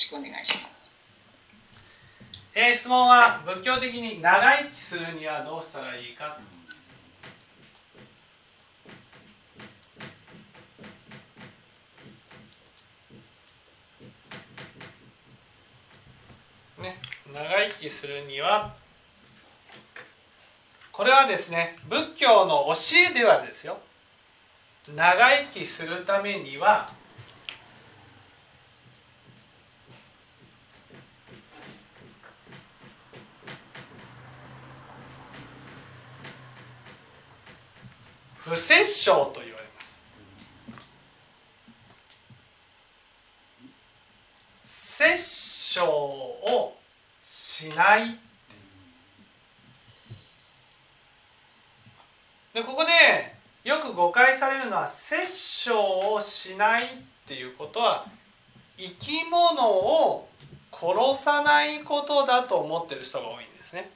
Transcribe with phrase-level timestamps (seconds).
[0.00, 0.94] しくお願いします。
[2.54, 6.38] えー、質問は仏教的に長生きするにはどうしたらいいか
[16.78, 16.96] ね、
[17.32, 18.74] 長生きするには
[20.90, 22.74] これはですね仏教の教
[23.10, 23.78] えではですよ。
[24.96, 26.90] 長生きするためには
[38.50, 40.02] 不殺生と言われます
[44.64, 46.72] 殺生を
[47.22, 48.18] しない
[52.52, 52.90] でここで
[53.62, 55.70] よく誤解されるのは殺生
[56.12, 56.86] をしないっ
[57.28, 58.04] ていうことは
[58.76, 60.28] 生き物を
[60.72, 63.90] 殺さないことだと思ってる人が多いんですね。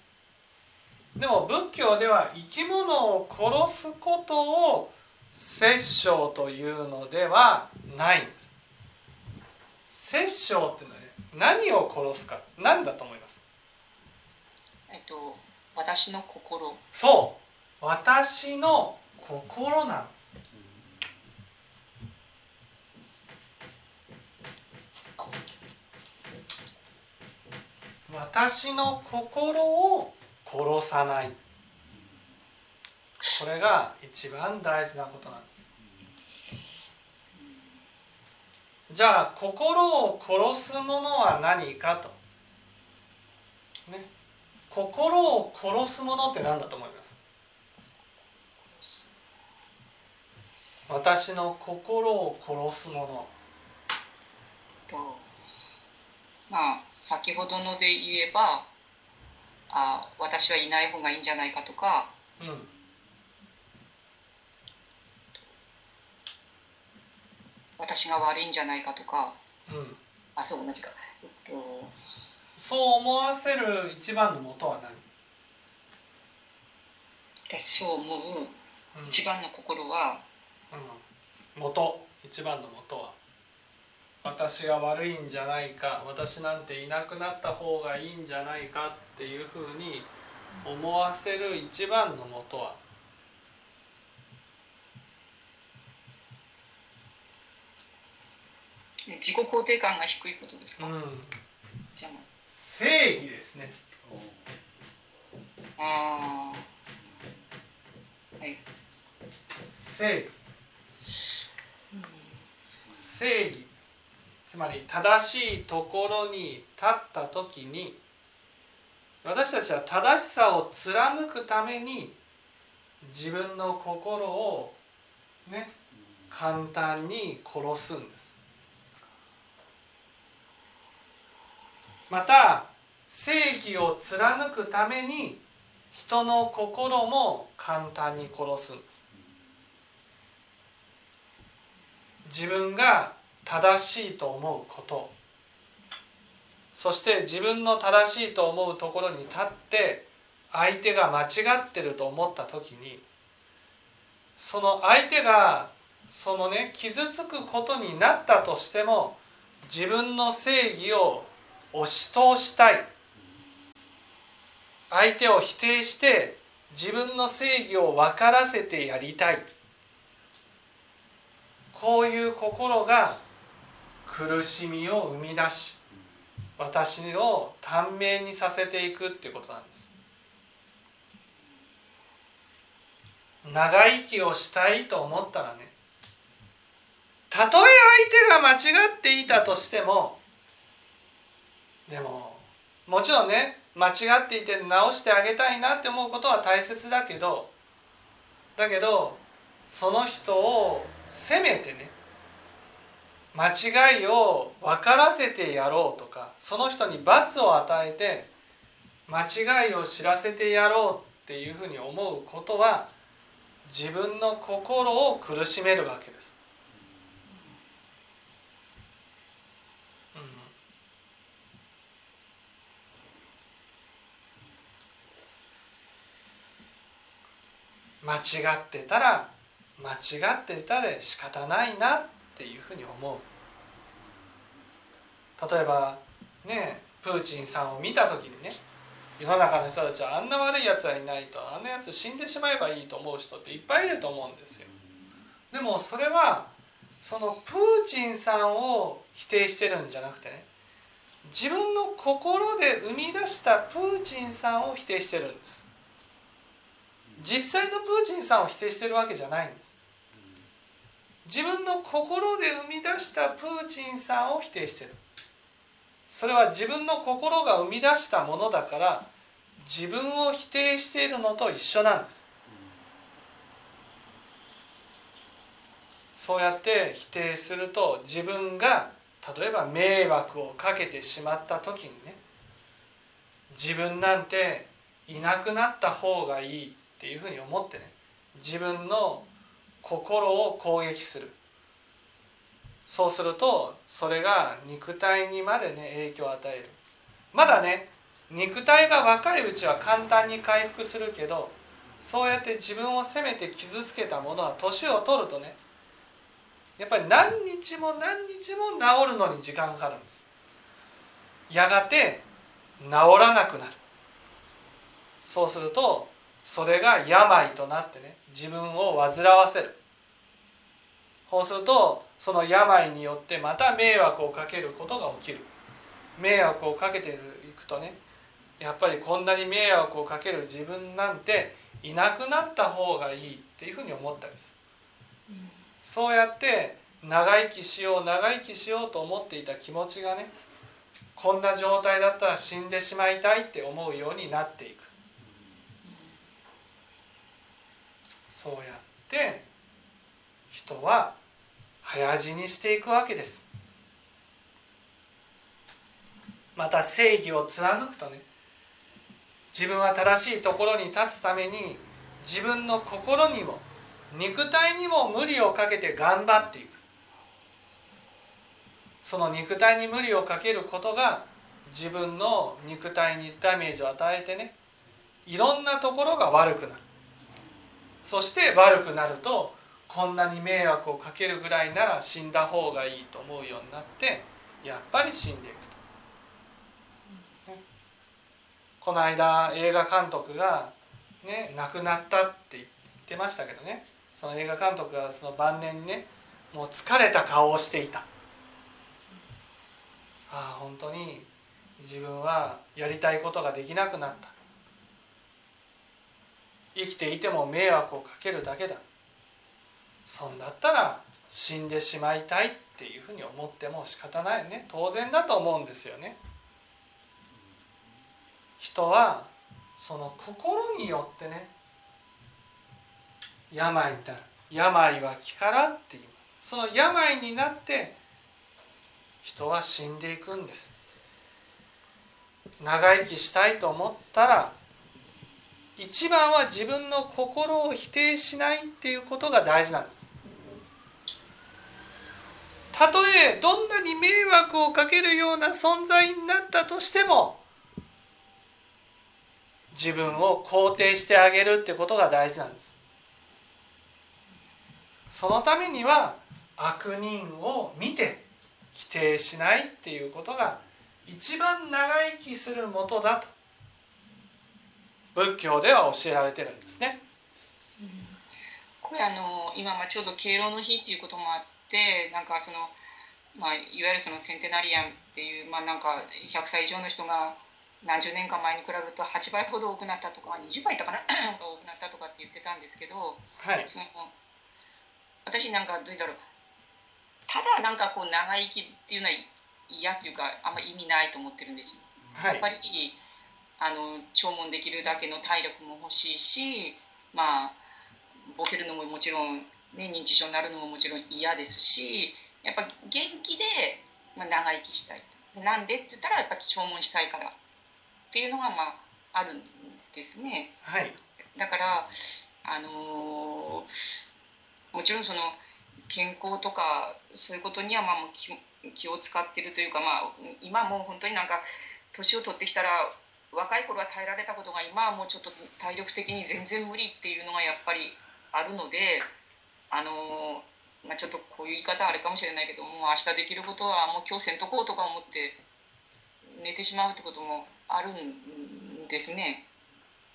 [1.17, 4.93] でも仏教では生き物を殺すことを
[5.33, 8.51] 殺生というのではないんです。
[9.91, 13.41] 殺生っていうのはね何を殺すか何だと思います？
[14.93, 15.37] えっと
[15.77, 16.77] 私の心。
[16.93, 17.37] そ
[17.81, 17.85] う。
[17.85, 20.25] 私の心なんです。
[28.13, 30.15] 私の心を
[30.81, 31.31] 殺さない。
[33.41, 35.51] これが一番大事なことなんで
[36.25, 36.95] す。
[38.93, 42.09] じゃあ心を殺すものは何かと。
[43.91, 44.05] ね。
[44.71, 46.95] 心を殺すものって何だと思いま
[48.81, 49.11] す？
[50.89, 53.29] 私の心を殺すもの。
[54.87, 55.17] と。
[56.51, 58.67] まあ先ほどので言えば
[59.71, 62.09] あ私はいない方がいいんじゃないかとか、
[62.41, 62.69] うん、
[67.79, 69.35] 私が悪いんじゃないかとか、
[69.71, 69.97] うん、
[70.37, 70.91] あそう同じか、
[71.23, 71.89] えっと、
[72.59, 74.93] そう思わせる一番のもとは何？
[77.49, 78.47] 私そう思う
[79.07, 80.21] 一番の心は、
[81.57, 82.05] うん、元。
[82.25, 83.13] 一番のもとは
[84.25, 90.03] 私が悪いんじゃないか私なんていなくなった方がいいんじゃないかっていうふうに
[90.65, 92.75] 思わせる一番のもとは
[99.07, 101.03] 自己肯定感が低いことですか、うん、
[101.95, 102.09] じゃ
[102.47, 103.73] 正義ですね。
[105.79, 106.57] ああ
[108.41, 108.57] はい。
[109.97, 110.27] 正
[111.01, 111.51] 義、
[111.93, 112.03] うん、
[112.93, 113.67] 正義
[114.55, 117.99] つまり正しいところに立った時に
[119.25, 122.13] 私たちは正しさを貫くために
[123.09, 124.73] 自分の心を
[125.51, 125.69] ね
[126.31, 128.33] 簡単に殺すんです。
[132.09, 132.67] また
[133.09, 135.41] 正義を貫くために
[135.91, 139.05] 人の心も簡単に殺すんです。
[142.27, 145.11] 自分が正しいと思うこと。
[146.75, 150.07] そして自分の正しいと思うところに立って
[150.53, 151.27] 相手が間違
[151.69, 153.01] ってると思った時に
[154.37, 155.71] その相手が
[156.11, 159.17] そのね傷つくことになったとしても
[159.73, 161.25] 自分の正義を
[161.73, 162.85] 押し通したい。
[164.91, 166.37] 相手を否定して
[166.73, 169.43] 自分の正義を分からせてやりたい。
[171.73, 173.17] こういう心が
[174.17, 175.77] 苦しみを生み出し
[176.57, 179.91] 私を短命にさせていくっていうことなんです。
[183.53, 185.71] 長生きをしたいと思ったらね
[187.29, 187.71] たとえ
[188.31, 190.19] 相手が間違っていたとしても
[191.91, 192.39] でも
[192.87, 193.93] もちろんね間違
[194.25, 197.51] っていて直してあげたいなって思うことは大切だけど
[198.57, 199.19] だけど
[199.69, 201.91] その人を責めてね
[203.37, 208.29] 間違いを分からせてやろうとかその人に罰を与えて
[209.09, 212.89] 間違いを知らせてやろうっていうふうに思うことは
[213.69, 216.33] 自分の心を苦しめるわけです。
[228.05, 229.31] 間違ってたら
[229.83, 232.03] 間違ってたで仕方ないなっ
[232.35, 233.19] っていうふうに思う。
[235.51, 235.99] 例えば
[236.45, 238.51] ねプーチンさんを見た時にね
[239.21, 244.67] 世の中の人たちはあんな悪いやつはいないとあんなやつ死んでしまえばいいと思う人っていっぱいいると思うんですよ。
[245.53, 246.47] でもそれは
[247.01, 250.45] そのプーチンさんを否定してるんじゃなくてね
[251.31, 255.65] 自分の心で生み出したプーチンさんを否定してるんです。
[257.23, 259.74] 実際のプーチンさんを否定してるわけじゃないんです。
[261.27, 264.95] 自分の心で生み出したプーチンさんを否定してる。
[266.11, 269.07] それは自分の心が生み出したものだから
[269.67, 272.25] 自分を否定しているのと一緒なんです。
[276.17, 278.91] そうやって否定すると自分が
[279.37, 282.15] 例えば迷惑をかけてしまった時にね
[283.61, 284.67] 自分なんて
[285.07, 287.93] いなくなった方がいいっていうふうに思ってね
[288.37, 289.25] 自分の
[289.85, 291.31] 心を攻撃する。
[292.87, 296.71] そうするとそれが肉体にまでね影響を与える。
[297.35, 297.91] まだね
[298.31, 301.51] 肉体が若いうちは簡単に回復するけど
[302.01, 305.55] そうやって自分を責めて傷つけたものは年を取るとね
[306.79, 310.25] やっぱり何日も何日も治るのに時間がかかるんです。
[311.51, 312.23] やがて
[312.83, 313.73] 治らなくなる。
[315.27, 316.09] そうすると
[316.45, 319.75] それが病となってね自分を煩わせる。
[321.31, 325.41] そうするとその病によってまた迷惑をかけることが起きる。
[326.21, 327.13] 迷惑をかけてい
[327.59, 327.95] くとね
[328.61, 334.55] やっぱりこんなに迷惑をかける自分なんていなくなった方がいいっていうふうに思ったりす。
[335.31, 335.37] る、
[335.83, 340.31] そうやって長生きしよう長生きしようと思っていた気持ちがね
[341.17, 344.84] こんな状態だったら死んでしまいたいって思うようになっていく。
[348.45, 348.65] そうやっ
[349.09, 349.43] て
[350.51, 351.15] 人は
[351.81, 353.43] 早死にしていくわけです。
[356.55, 358.21] また正義を貫くとね
[359.51, 361.79] 自分は正しいところに立つために
[362.23, 363.59] 自分の心にも
[364.19, 366.69] 肉体にも無理をかけて頑張っていく。
[369.03, 371.25] その肉体に無理をかけることが
[371.71, 374.55] 自分の肉体にダメージを与えてね
[375.27, 376.84] いろんなところが悪くなる。
[378.05, 379.55] そして悪くなると
[379.89, 384.23] こんなに迷惑をかけるぐらいなら死んだ方がいいと思うようになって
[384.63, 385.75] やっぱり死んでいくと。
[388.81, 390.71] この間映画監督が、
[391.25, 392.65] ね、亡くなったって言っ
[393.07, 396.07] てましたけどねその映画監督がその晩年にね
[396.53, 398.01] もう疲れた顔をしていた。
[400.31, 401.23] ああ本当に
[401.81, 404.34] 自分はやりたいことができなくなった
[406.75, 408.77] 生きていても迷惑をかけるだけだ。
[410.07, 414.67] そんだったら死んでしまいたいっていうふうに思っても仕方ないね。
[414.71, 416.17] 当然だと思うんですよね。
[418.59, 419.27] 人は
[419.81, 421.49] その心によってね
[423.53, 424.21] 病になる。
[424.51, 426.03] 病は気からっていう
[426.43, 427.95] その病になって
[429.23, 430.71] 人は死んでいくんです。
[432.63, 434.53] 長生きしたいと思ったら
[435.77, 440.07] 一番は自分の心を否定しないっていうことが大事なんです。
[442.73, 447.41] たとえどんなに迷惑をかけるような存在になったとしても
[449.73, 452.75] 自分を肯定してあげるってことが大事なんです。
[455.11, 456.17] そのためには
[456.57, 458.25] 悪人を見て
[458.73, 460.59] 否定しないっていうことが
[461.07, 463.29] 一番長生きするもとだと。
[465.15, 467.01] 仏教では教えられてるんですね。
[468.83, 472.69] これあの今まあちょうど敬老の日っていうこともあってなんかその、
[473.39, 477.35] まあ、いわゆるそのセンテナリアンっていう、まあ、なんか100歳以上の人が
[477.87, 481.01] 何十年か前に比べると8倍ほど多くなったとか20倍いったかな
[481.41, 483.85] 多くなったとかって言ってたんですけど、はい、その
[485.25, 486.17] 私なんかどうだろう
[487.27, 489.15] ただなんかこう長生きっていうのは
[489.69, 491.83] 嫌っていうかあんま意味ないと思ってるんですよ。
[492.15, 492.57] はい、やっぱり
[493.65, 496.77] あの聴聞できるだけの体力も欲しいし
[497.15, 497.53] まあ
[498.37, 499.39] ボケるのももちろん、
[499.73, 502.69] ね、認知症になるのももちろん嫌ですしやっぱ元
[503.23, 503.45] 気で、
[504.17, 505.03] まあ、長生きしたい
[505.35, 505.41] と。
[505.41, 507.31] なんでって言ったらやっぱ聴聞したいからっ
[508.13, 508.77] ていうのがま
[509.15, 509.43] ああるん
[509.95, 510.53] ですね。
[510.63, 510.93] はい、
[511.39, 511.89] だから
[512.45, 515.21] あのー、もちろんその
[515.89, 518.37] 健康とかそういうことにはまあ気
[518.75, 521.43] 気を使ってるというか、まあ、今もう本当になんか
[521.93, 522.69] 年を取ってきたら
[523.35, 527.93] 若い頃は耐えられたことが今はもうちょっと体力的に全然無理っていうのがやっぱり
[528.33, 529.03] あるので
[529.71, 530.43] あの
[530.85, 535.33] まあ、ちょっとこういう言い方あれかもしれないけどもう明日できることはもう今日せんとこうとか思って
[536.45, 539.49] 寝てしまうってこともあるんですね。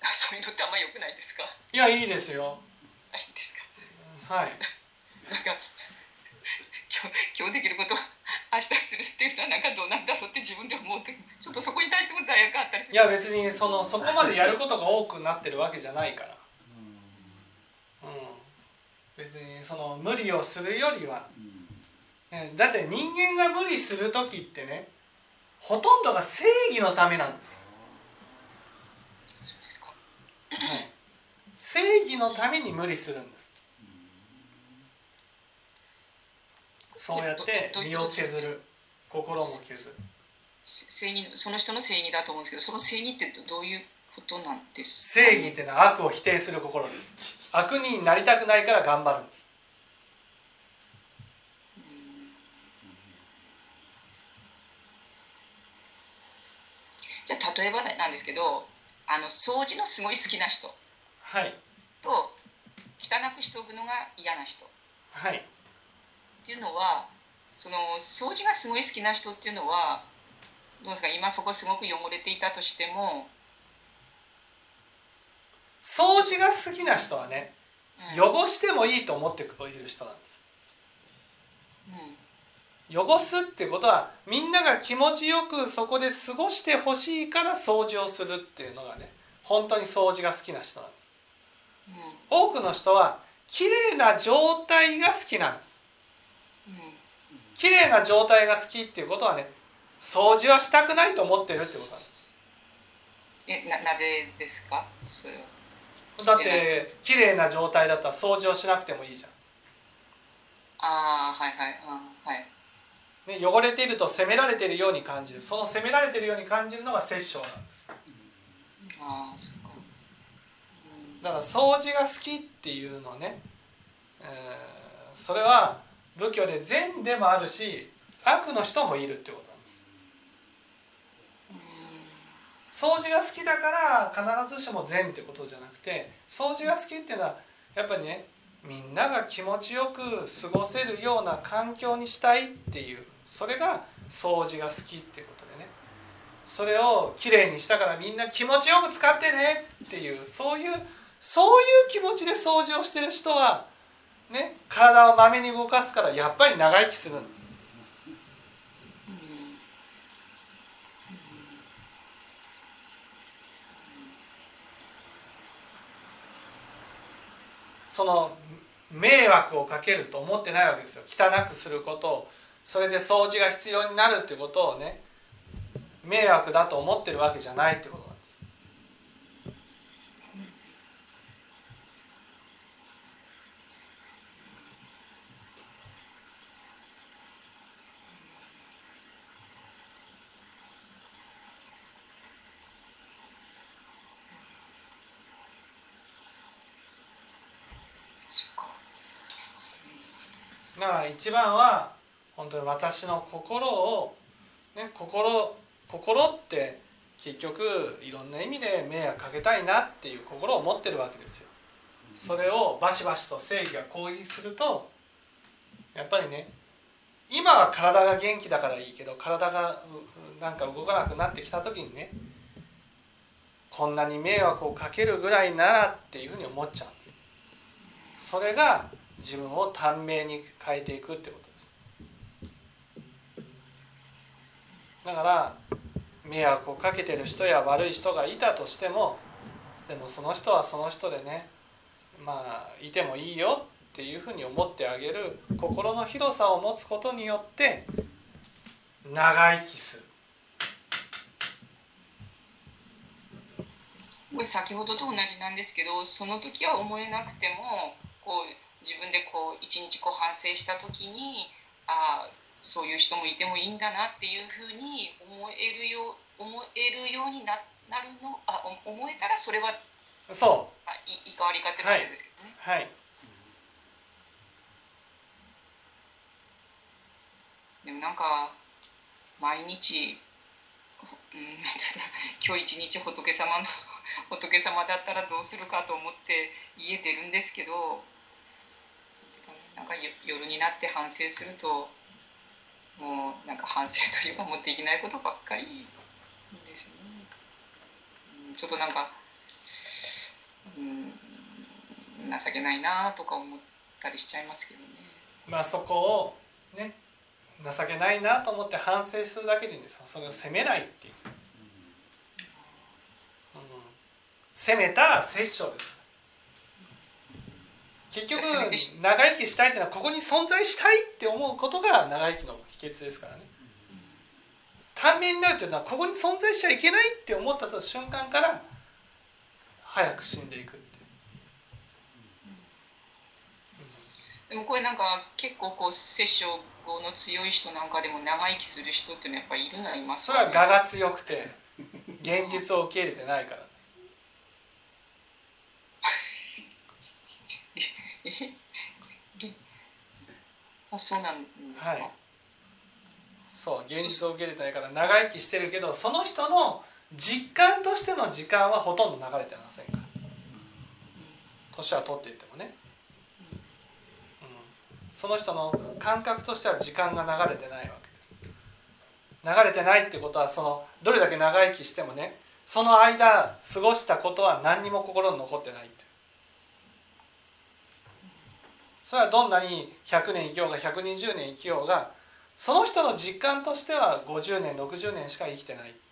[0.14, 1.42] そういうのってあんまり良くないですか？
[1.72, 2.62] いやいいですよ。
[3.12, 3.54] いいです
[4.28, 4.34] か？
[4.34, 4.52] はい。
[5.28, 5.56] なんか
[6.90, 7.94] 今日できること
[8.52, 12.94] 明日するっていうのはなんかどうなんだろうって自分で思うとちょっとそこに対しても罪悪感あったりする。
[12.94, 16.36] いや別にそのそこまでやることが多くなってるわけじゃないから。
[18.02, 19.24] うん。
[19.24, 21.28] 別にその無理をするよりは、
[22.32, 24.88] ねだって人間が無理する時ってね
[25.60, 27.60] ほとんどが正義のためなんです、
[29.40, 29.92] そうですか。
[30.50, 30.90] はい。
[31.54, 33.49] 正義のために無理するんです
[37.00, 38.60] そうやって身を削る。
[39.08, 39.96] 心も削る。
[40.64, 43.80] 正義その人の正義だと思うんですけどその正義ってどういう
[44.14, 49.46] ことなんですか正義っていうのは悪を否定する心です悪人になりたくないから頑張るんです
[57.26, 58.66] じゃあ例えばなんですけど
[59.08, 60.68] あの掃除のすごい好きな人
[61.22, 61.54] はい
[62.02, 62.10] と
[63.00, 64.68] 汚くしておくのが嫌な人っ
[65.12, 65.42] はい
[66.50, 67.06] ていうのは
[67.54, 70.02] その掃除がすごい好きな人っていうのは
[70.82, 71.06] どうですか？
[71.06, 73.28] 今そこすごく汚れていたとしても、
[75.80, 77.52] 掃除が好きな人はね
[78.16, 78.24] うん。
[78.24, 80.40] 汚してもいいと思ってくれる人なんです。
[82.90, 82.98] うん。
[82.98, 89.12] 汚すってことはみんなが気持ちよくそこで過ごしてほしいから掃除をするっていうのがね
[89.44, 91.10] 本当に掃除が好きな人なんです。
[91.90, 91.94] うん。
[92.30, 95.74] 多くの人は綺麗な状態が好きなんです。
[95.74, 95.79] うん
[97.54, 99.50] 綺麗な状態が好きっていうことはね
[100.00, 101.98] 掃除はしたくないと思ってるってことなん。
[101.98, 102.30] です
[103.46, 105.34] えななぜですかそれ
[106.24, 109.30] だって綺麗な状態だったら掃除をしなくてもいいじゃん。
[110.78, 112.46] ああはいはいあはい、
[113.26, 117.66] ね、汚れていると責められているように感じるその責められているように感じるのが殺生なん。
[117.66, 117.86] です
[119.00, 121.22] ああそっかうん。
[121.22, 123.42] だから掃除が好きっていうのね、
[124.22, 124.80] えー
[125.12, 125.80] それは
[126.16, 127.90] 仏教で善でもあるし
[128.24, 129.68] 悪の人もいるってことなんで
[132.72, 132.84] す。
[132.84, 137.36] 掃除が好きだから必ずしも善ってことじゃなくて掃除が好きっていうのは
[137.74, 138.26] やっぱりね
[138.64, 140.00] みんなが気持ちよく
[140.42, 145.68] 過ごせるような環境にしたいっていうそれが掃除が好きっていうことでね。
[146.46, 150.72] それをきれいにしたからみんな気持ちよく使ってねっていうそういう
[151.20, 153.66] そういう気持ちで掃除をしてる人は
[154.30, 157.40] ね体をまめに動かすからやっぱり長生きするんです。
[167.88, 168.36] その
[168.90, 171.02] 迷惑をかけると思ってないわけですよ。
[171.06, 172.30] 汚くすることを。
[172.64, 175.02] それで掃除が必要になるってことをね
[176.04, 178.38] 迷惑だと思ってるわけじゃないってことなんです
[198.28, 198.66] そっか
[200.80, 201.92] だから一番は
[202.34, 204.16] 本当に私の心を、
[204.74, 205.54] ね、心
[205.86, 206.80] 心って
[207.22, 211.48] 結局いろんな意味で迷惑かけたいなっていう心を持ってるわけですよ。
[212.14, 214.90] それをバシバシと正義が攻撃すると
[215.94, 216.48] やっぱりね
[217.28, 219.82] 今は体が元気だからいいけど体が
[220.40, 222.10] なんか動かなくなってきた時にね
[223.68, 227.04] こんなに迷惑をかけるぐらいならっていうふうに思っちゃうんで
[228.18, 228.30] す。
[228.30, 228.86] それが
[229.20, 231.66] 自分を短命に変えていくってことです。
[235.04, 235.56] だから
[236.24, 239.18] 迷惑をかけてる人や悪い人がいたとしても
[239.88, 241.48] でもその人はその人でね
[242.24, 247.86] まあいてもいいよっていうふうに思ってあげる心の広さを持つことによって
[249.10, 250.04] 長生きする。
[254.44, 261.48] 先ほどと同じなんですけどその時は思えなくてもこう自分でこう一日こう反省した時に
[261.86, 267.56] ああそういう人もいてもいいんだなっていうふうに思えるよ思えるようにな
[267.88, 269.72] なるのあお思えたらそれは
[270.32, 272.54] そあいいいかわりかってなんですけどね。
[272.54, 272.88] うはい。
[277.84, 278.52] でもなんか
[279.40, 280.20] 毎日、
[281.34, 281.58] うん、
[282.44, 283.64] 今日一日仏様の
[284.28, 288.04] 仏様だったらどうするかと思って家出るんですけど
[289.80, 289.96] なんかか
[290.26, 291.88] 夜になって反省すると
[293.00, 295.86] もうなんか反省というかもうできないことばっかり
[296.68, 297.24] ですよね。
[298.54, 299.10] ちょっとなんか、
[300.76, 301.12] うん、
[302.30, 303.58] 情けないなとか思っ
[304.00, 304.86] たりしちゃいますけどね。
[305.48, 306.34] まあそこ
[306.74, 306.94] をね
[307.64, 310.02] 情けないなと思って反省するだけでいいんですよ。
[310.04, 311.14] それを責めないっていう、
[313.54, 313.60] うん、
[314.54, 315.99] 責めた殺生です
[318.12, 323.42] 結局長生きしたいっていうのはここに存在したいって思うことが長生きの秘訣ですからね。
[324.94, 328.62] 短命になるというのはここに存在しちゃいけないって思った瞬間から
[329.82, 331.00] 早く死んでいくってい
[334.48, 335.04] う、でもこれなんか
[335.36, 336.44] 結構こう殺生
[336.84, 341.48] 語の強い人なんかでも長生きする人っていうのはやっぱりいるのはいますか、ね、それは我が強くて
[342.22, 343.66] 現実を受け入れてないから
[350.89, 351.48] あそうなんで
[351.80, 352.10] すか、はい、
[353.52, 356.84] そう現実を受け入れてないから長生きしてるけどその人の
[357.16, 359.92] 実感としての時間はほとんど流れてませんか？
[359.92, 360.00] ら
[361.76, 362.74] 年は取っていってもね、
[364.42, 364.48] うん、
[365.14, 368.34] その人の感覚としては時間が流れてないわけです。
[369.42, 376.04] 流れてないってことはそのどれだけ長生きしてもねその間過ごしたことは何にも心に残ってないって
[379.10, 382.12] それはどんなに100年生きようが120年生きようが
[382.56, 385.94] その人の実感としては50年60年しか生きてないっていう。
[385.94, 386.09] はい。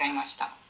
[0.00, 0.69] ちゃいました。